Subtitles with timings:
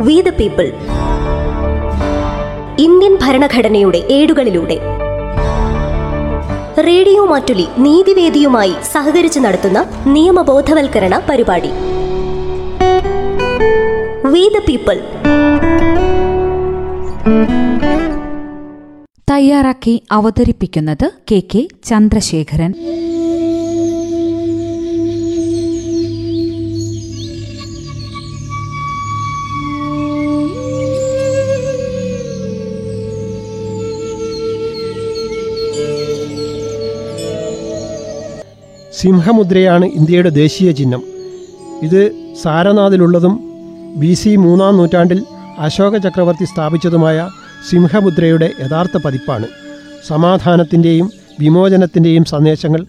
[0.00, 0.72] V the people.
[2.78, 4.78] Indian ഭരണഘടനയുടെ ഏടുകളിലൂടെ.
[6.86, 11.70] Radio Mattoli നീതിവേദിയുമായി സഹകരിച്ച് നടത്തുന്ന നിയമബോധവൽക്കരണ പരിപാടി.
[14.26, 15.00] We the people.
[19.30, 22.74] തയ്യാറാക്കി അവതരിപ്പിക്കുന്നത് കെ കെ ചന്ദ്രശേഖരൻ.
[39.00, 41.02] സിംഹമുദ്രയാണ് ഇന്ത്യയുടെ ദേശീയ ചിഹ്നം.
[41.82, 42.10] ഇത്
[42.42, 43.40] സാരനാഥിലുള്ളതും
[43.96, 45.24] ബി സി മൂന്നാം നൂറ്റാണ്ടിൽ
[45.58, 47.28] അശോക ചക്രവർത്തി സ്ഥാപിച്ചതുമായ
[47.70, 49.46] സിംഹമുദ്രയുടെ യഥാർത്ഥ പതിപ്പാണ്.
[50.06, 52.86] സമാധാനത്തിന്റെയും വിമോചനത്തിന്റെയും സന്ദേശങ്ങൾ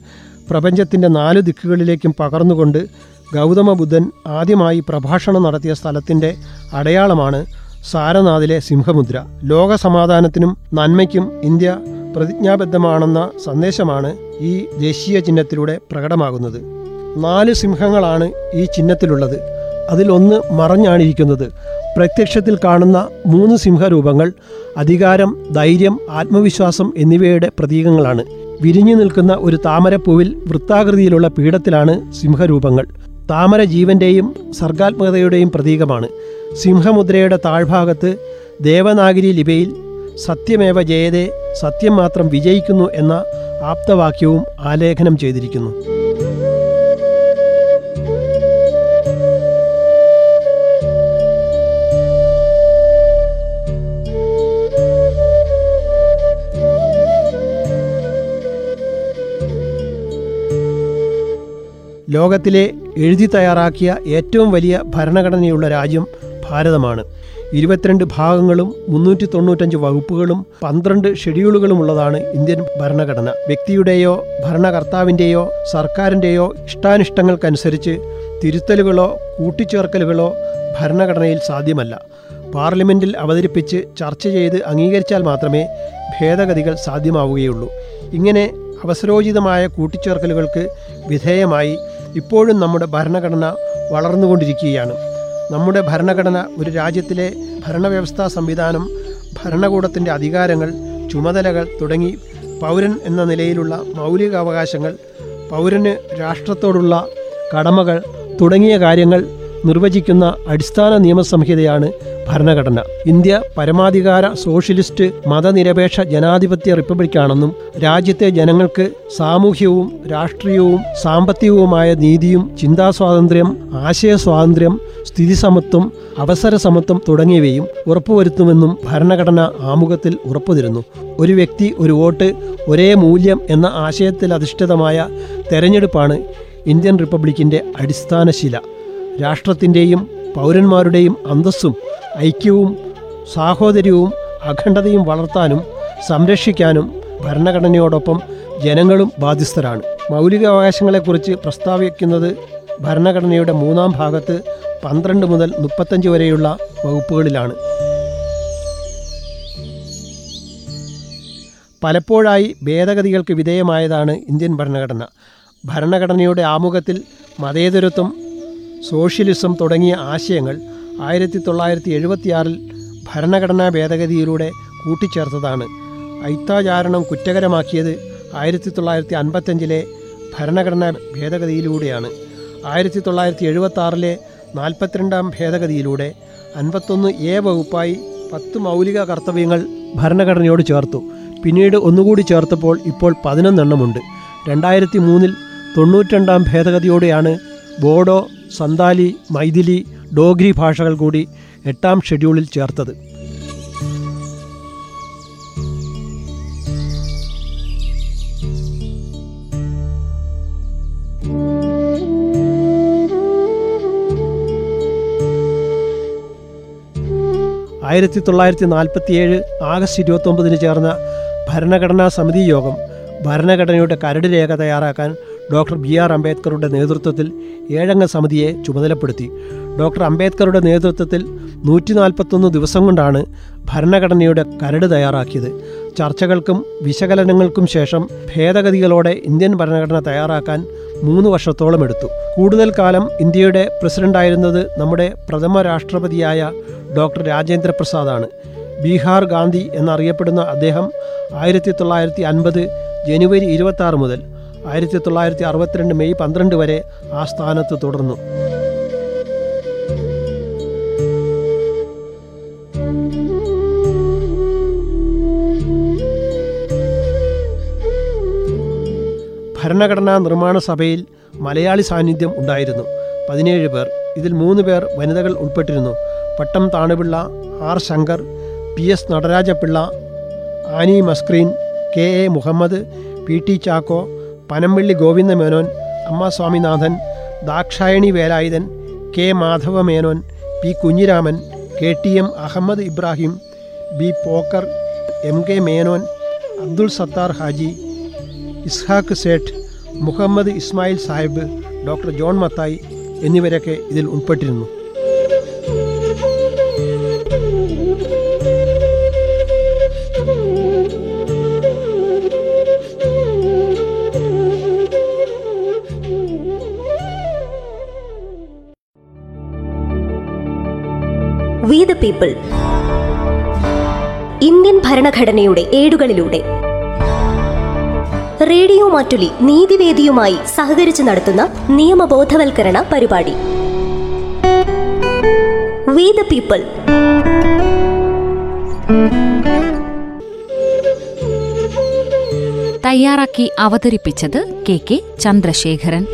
[0.50, 2.86] പ്രപഞ്ചത്തിന്റെ നാല് ദിക്കുകളിലേക്കും പകർന്നുകൊണ്ട്
[3.36, 6.36] ഗൗതമ ബുദ്ധൻ ആദ്യമായി പ്രഭാഷണം നടത്തിയ സ്ഥലത്തിന്റെ
[6.74, 7.46] അടയാളമാണ്
[7.92, 9.24] സാരനാഥിലെ സിംഹമുദ്ര.
[9.44, 11.78] ലോക സമാധാനത്തിനും നന്മയ്ക്കും ഇന്ത്യ
[12.16, 16.62] പ്രതിജ്ഞാബദ്ധമാണെന്ന സന്ദേശമാണ് ഈ ദേശീയ ചിഹ്നത്തിലൂടെ പ്രകടമാകുന്നത്.
[17.24, 19.40] നാല് സിംഹങ്ങളാണ് ഈ ചിഹ്നത്തിലുള്ളത്.
[19.90, 21.52] അതിലൊന്ന് മറഞ്ഞാണിരിക്കുന്നത്.
[21.98, 24.32] പ്രത്യക്ഷത്തിൽ കാണുന്ന മൂന്ന് സിംഹരൂപങ്ങൾ
[24.78, 28.24] അധികാരം ധൈര്യം ആത്മവിശ്വാസം എന്നിവയുടെ പ്രതീകങ്ങളാണ്.
[28.62, 32.86] വിരിഞ്ഞു നിൽക്കുന്ന ഒരു താമരപ്പൂവിൽ വൃത്താകൃതിയിലുള്ള പീഠത്തിലാണ് സിംഹരൂപങ്ങൾ.
[33.30, 36.08] താമര ജീവന്റെയും സർഗാത്മകതയുടെയും പ്രതീകമാണ്.
[36.56, 38.16] സിംഹമുദ്രയുടെ താഴ്ഭാഗത്ത്
[38.62, 39.74] ദേവനാഗരി ലിപയിൽ
[40.16, 41.30] സത്യമേവ ജയതേ
[41.62, 43.24] സത്യം മാത്രം വിജയിക്കുന്നു എന്ന
[43.62, 45.72] ആപ്തവാക്യവും ആലേഖനം ചെയ്തിരിക്കുന്നു.
[62.10, 66.06] ലോകത്തിലെ എഴുതി തയ്യാറാക്കിയ ഏറ്റവും വലിയ ഭരണഘടനയുള്ള രാജ്യം
[66.50, 67.04] ഭാരതമാണ്.
[67.54, 73.30] ഇരുപത്തിരണ്ട് ഭാഗങ്ങളും മുന്നൂറ്റി തൊണ്ണൂറ്റഞ്ച് വകുപ്പുകളും പന്ത്രണ്ട് ഷെഡ്യൂളുകളും ഉള്ളതാണ് ഇന്ത്യൻ ഭരണഘടന.
[73.30, 77.98] വ്യക്തിയുടെയോ ഭരണകർത്താവിന്റെയോ സർക്കാരിന്റെയോ ഇഷ്ടാനിഷ്ടങ്ങൾക്കനുസരിച്ച്
[78.44, 80.36] തിരുത്തലുകളോ കൂട്ടിച്ചേർക്കലുകളോ
[80.82, 82.02] ഭരണഘടനയിൽ സാധ്യമല്ല.
[82.56, 85.68] പാർലമെന്റിൽ അവതരിപ്പിച്ച് ചർച്ച ചെയ്ത് അംഗീകരിച്ചാൽ മാത്രമേ
[86.22, 87.70] ഭേദഗതികൾ സാധ്യമാവുകയുള്ളൂ.
[88.14, 88.52] ഇങ്ങനെ
[88.84, 90.70] അവസരോചിതമായ കൂട്ടിച്ചേർക്കലുകൾക്ക്
[91.08, 91.78] വിധേയമായി
[92.16, 93.56] ഇപ്പോഴും നമ്മുടെ ഭരണഘടന
[93.92, 95.17] വളർന്നുകൊണ്ടിരിക്കുകയാണ്.
[95.52, 97.28] നമ്മുടെ ഭരണഘടന ഒരു രാജ്യത്തിലെ
[97.66, 98.84] ഭരണവ്യവസ്ഥാ സംവിധാനം
[99.38, 100.70] ഭരണകൂടത്തിന്റെ അധികാരങ്ങൾ
[101.12, 102.12] ചുമതലകൾ തുടങ്ങി
[102.62, 104.94] പൗരൻ എന്ന നിലയിലുള്ള മൗലിക അവകാശങ്ങൾ
[105.50, 106.94] പൗരന് രാഷ്ട്രത്തോടുള്ള
[107.54, 107.98] കടമകൾ
[108.42, 109.22] തുടങ്ങിയ കാര്യങ്ങൾ
[109.66, 111.88] നിർവചിക്കുന്ന അടിസ്ഥാന നിയമസംഹിതയാണ്
[112.28, 112.80] ഭരണഘടന.
[113.06, 125.92] ഇന്ത്യ പരമാധികാര സോഷ്യലിസ്റ്റ് മതനിരപേക്ഷ ജനാധിപത്യ റിപ്പബ്ലിക്കാണെന്നും രാജ്യത്തെ ജനങ്ങൾക്ക് സാമൂഹ്യവും രാഷ്ട്രീയവും സാമ്പത്തികവുമായ നീതിയും ചിന്താസ്വാതന്ത്ര്യം ആശയസ്വാതന്ത്ര്യം സ്ഥിതിസമത്വം
[126.18, 130.84] അവസര സമത്വം തുടങ്ങിയവയും ഉറപ്പുവരുത്തുമെന്നും ഭരണഘടന ആമുഖത്തിൽ ഉറപ്പുതരുന്നു.
[131.20, 132.34] ഒരു വ്യക്തി ഒരു വോട്ട്
[132.68, 135.08] ഒരേ മൂല്യം എന്ന ആശയത്തിൽ അധിഷ്ഠിതമായ
[135.52, 136.24] തെരഞ്ഞെടുപ്പാണ്
[136.68, 138.58] ഇന്ത്യൻ റിപ്പബ്ലിക്കിന്റെ അടിസ്ഥാനശില.
[139.22, 141.76] രാഷ്ട്രത്തിന്റെയും പൗരന്മാരുടെയും അന്തസ്സും
[142.18, 142.78] ഐക്യവും
[143.34, 144.12] സാഹോദര്യവും
[144.44, 145.62] അഖണ്ഡതയും വളർത്താനും
[146.08, 146.86] സംരക്ഷിക്കാനും
[147.22, 148.22] ഭരണഘടനയോടൊപ്പം
[148.64, 149.82] ജനങ്ങളും ബാധ്യസ്ഥരാണ്.
[150.12, 152.30] മൗലികാവകാശങ്ങളെക്കുറിച്ച് പ്രസ്താവിക്കുന്നത്
[152.82, 154.36] ഭരണഘടനയുടെ മൂന്നാം ഭാഗത്ത്
[154.84, 157.54] പന്ത്രണ്ട് മുതൽ മുപ്പത്തഞ്ച് വരെയുള്ള വകുപ്പുകളിലാണ്.
[161.84, 165.04] പലപ്പോഴായി ഭേദഗതികൾക്ക് വിധേയമായതാണ് ഇന്ത്യൻ ഭരണഘടന.
[165.66, 167.02] ഭരണഘടനയുടെ ആമുഖത്തിൽ
[167.40, 168.27] മതേതരത്വം
[168.84, 170.60] സോഷ്യലിസം തുടങ്ങിയ ആശയങ്ങൾ
[171.02, 172.72] ആയിരത്തി തൊള്ളായിരത്തി എഴുപത്തിയാറിൽ
[173.10, 174.52] ഭരണഘടനാ ഭേദഗതിയിലൂടെ
[174.84, 175.66] കൂട്ടിച്ചേർത്തതാണ്.
[176.26, 178.00] ഐത്താചാരണം കുറ്റകരമാക്കിയത്
[178.36, 179.86] ആയിരത്തി തൊള്ളായിരത്തി അൻപത്തഞ്ചിലെ
[180.40, 182.10] ഭരണഘടനാ ഭേദഗതിയിലൂടെയാണ്.
[182.66, 184.18] ആയിരത്തി തൊള്ളായിരത്തി എഴുപത്തി ആറിലെ
[184.56, 186.14] നാൽപ്പത്തിരണ്ടാം ഭേദഗതിയിലൂടെ
[186.56, 188.00] അൻപത്തൊന്ന് എ വകുപ്പായി
[188.34, 189.66] പത്ത് മൗലിക കർത്തവ്യങ്ങൾ
[189.96, 191.04] ഭരണഘടനയോട് ചേർത്തു.
[191.44, 194.00] പിന്നീട് ഒന്നുകൂടി ചേർത്തപ്പോൾ ഇപ്പോൾ പതിനൊന്നെണ്ണമുണ്ട്.
[194.50, 195.34] രണ്ടായിരത്തി മൂന്നിൽ
[195.78, 197.38] തൊണ്ണൂറ്റിരണ്ടാം ഭേദഗതിയോടെയാണ്
[197.82, 199.86] ബോഡോ സന്താലി മൈഥിലി
[200.18, 201.28] ഡോഗ്രി ഭാഷകൾ കൂടി
[201.66, 202.94] എട്ടാം ഷെഡ്യൂളിൽ ചേർത്തത്.
[217.90, 220.90] ആയിരത്തി തൊള്ളായിരത്തി നാൽപ്പത്തിയേഴ് ആഗസ്റ്റ് ഇരുപത്തൊമ്പതിന് ചേർന്ന
[221.50, 222.76] ഭരണഘടനാ സമിതി യോഗം
[223.26, 225.16] ഭരണഘടനയുടെ കരട് രേഖ തയ്യാറാക്കാൻ
[225.54, 227.32] ഡോക്ടർ ബി ആർ അംബേദ്കറുടെ നേതൃത്വത്തിൽ
[227.72, 229.30] ഏഴംഗ സമിതിയെ ചുമതലപ്പെടുത്തി.
[229.80, 231.26] ഡോക്ടർ അംബേദ്കറുടെ നേതൃത്വത്തിൽ
[231.66, 233.26] നൂറ്റി നാൽപ്പത്തൊന്ന് ദിവസം കൊണ്ടാണ്
[233.66, 235.50] ഭരണഘടനയുടെ കരട് തയ്യാറാക്കിയത്.
[235.98, 240.66] ചർച്ചകൾക്കും വിശകലനങ്ങൾക്കും ശേഷം ഭേദഗതികളോടെ ഇന്ത്യൻ ഭരണഘടന തയ്യാറാക്കാൻ
[241.04, 242.08] മൂന്ന് വർഷത്തോളം എടുത്തു.
[242.36, 246.52] കൂടുതൽ കാലം ഇന്ത്യയുടെ പ്രസിഡന്റായിരുന്നത് നമ്മുടെ പ്രഥമ രാഷ്ട്രപതിയായ
[246.98, 248.28] ഡോക്ടർ രാജേന്ദ്ര പ്രസാദാണ്.
[248.84, 250.92] ബീഹാർ ഗാന്ധി എന്നറിയപ്പെടുന്ന അദ്ദേഹം
[251.34, 252.64] ആയിരത്തി തൊള്ളായിരത്തി അൻപത്
[253.08, 254.20] ജനുവരി ഇരുപത്തി മുതൽ
[254.68, 256.78] ആയിരത്തി തൊള്ളായിരത്തി അറുപത്തിരണ്ട് മെയ് പന്ത്രണ്ട് വരെ
[257.14, 258.16] ആ സ്ഥാനത്ത് തുടർന്നു.
[269.60, 271.06] ഭരണഘടനാ നിർമ്മാണ സഭയിൽ
[271.46, 272.84] മലയാളി സാന്നിധ്യം ഉണ്ടായിരുന്നു.
[273.30, 273.88] പതിനേഴ് പേർ
[274.18, 275.94] ഇതിൽ മൂന്ന് പേർ വനിതകൾ ഉൾപ്പെട്ടിരുന്നു.
[276.40, 277.16] Pattom Thanupillai
[277.62, 278.20] R Shankar
[278.76, 279.78] P S Natarajapillai
[280.80, 281.50] Annie Mascarene
[281.96, 282.80] K A Muhammad
[283.28, 284.00] P T Chacko
[284.50, 285.66] Panampilly Govinda Menon
[286.10, 286.94] Amma Swaminathan
[287.48, 288.64] Dakshayani Velayudhan
[289.16, 290.18] K Madhava Menon
[290.62, 291.36] P Kunhiraman
[291.80, 293.34] K T M Ahmed Ibrahim
[294.00, 294.66] B Pocker
[295.32, 296.02] M K Menon
[296.64, 297.70] Abdul Sattar Haji
[298.70, 299.52] Ishaq Sait
[300.08, 301.46] Muhammad Ismail Sahib
[301.88, 302.78] doctor John Mathai
[303.28, 304.66] എന്നിവരൊക്കെ ഇതിൽ ഉൾപ്പെട്ടിരുന്നു.
[322.08, 322.30] People
[324.42, 326.40] Indian ഭരണഘടനയുടെ ഏടുകളിലൂടെ.
[328.50, 333.34] Radio Mattoli നീതിവേദിയുമായി സഹകരിച്ച് നടത്തുന്ന നിയമബോധവൽക്കരണ പരിപാടി.
[335.92, 336.62] We the people
[342.86, 346.08] തയ്യാറാക്കി അവതരിപ്പിച്ചത് K K Chandrasekharan.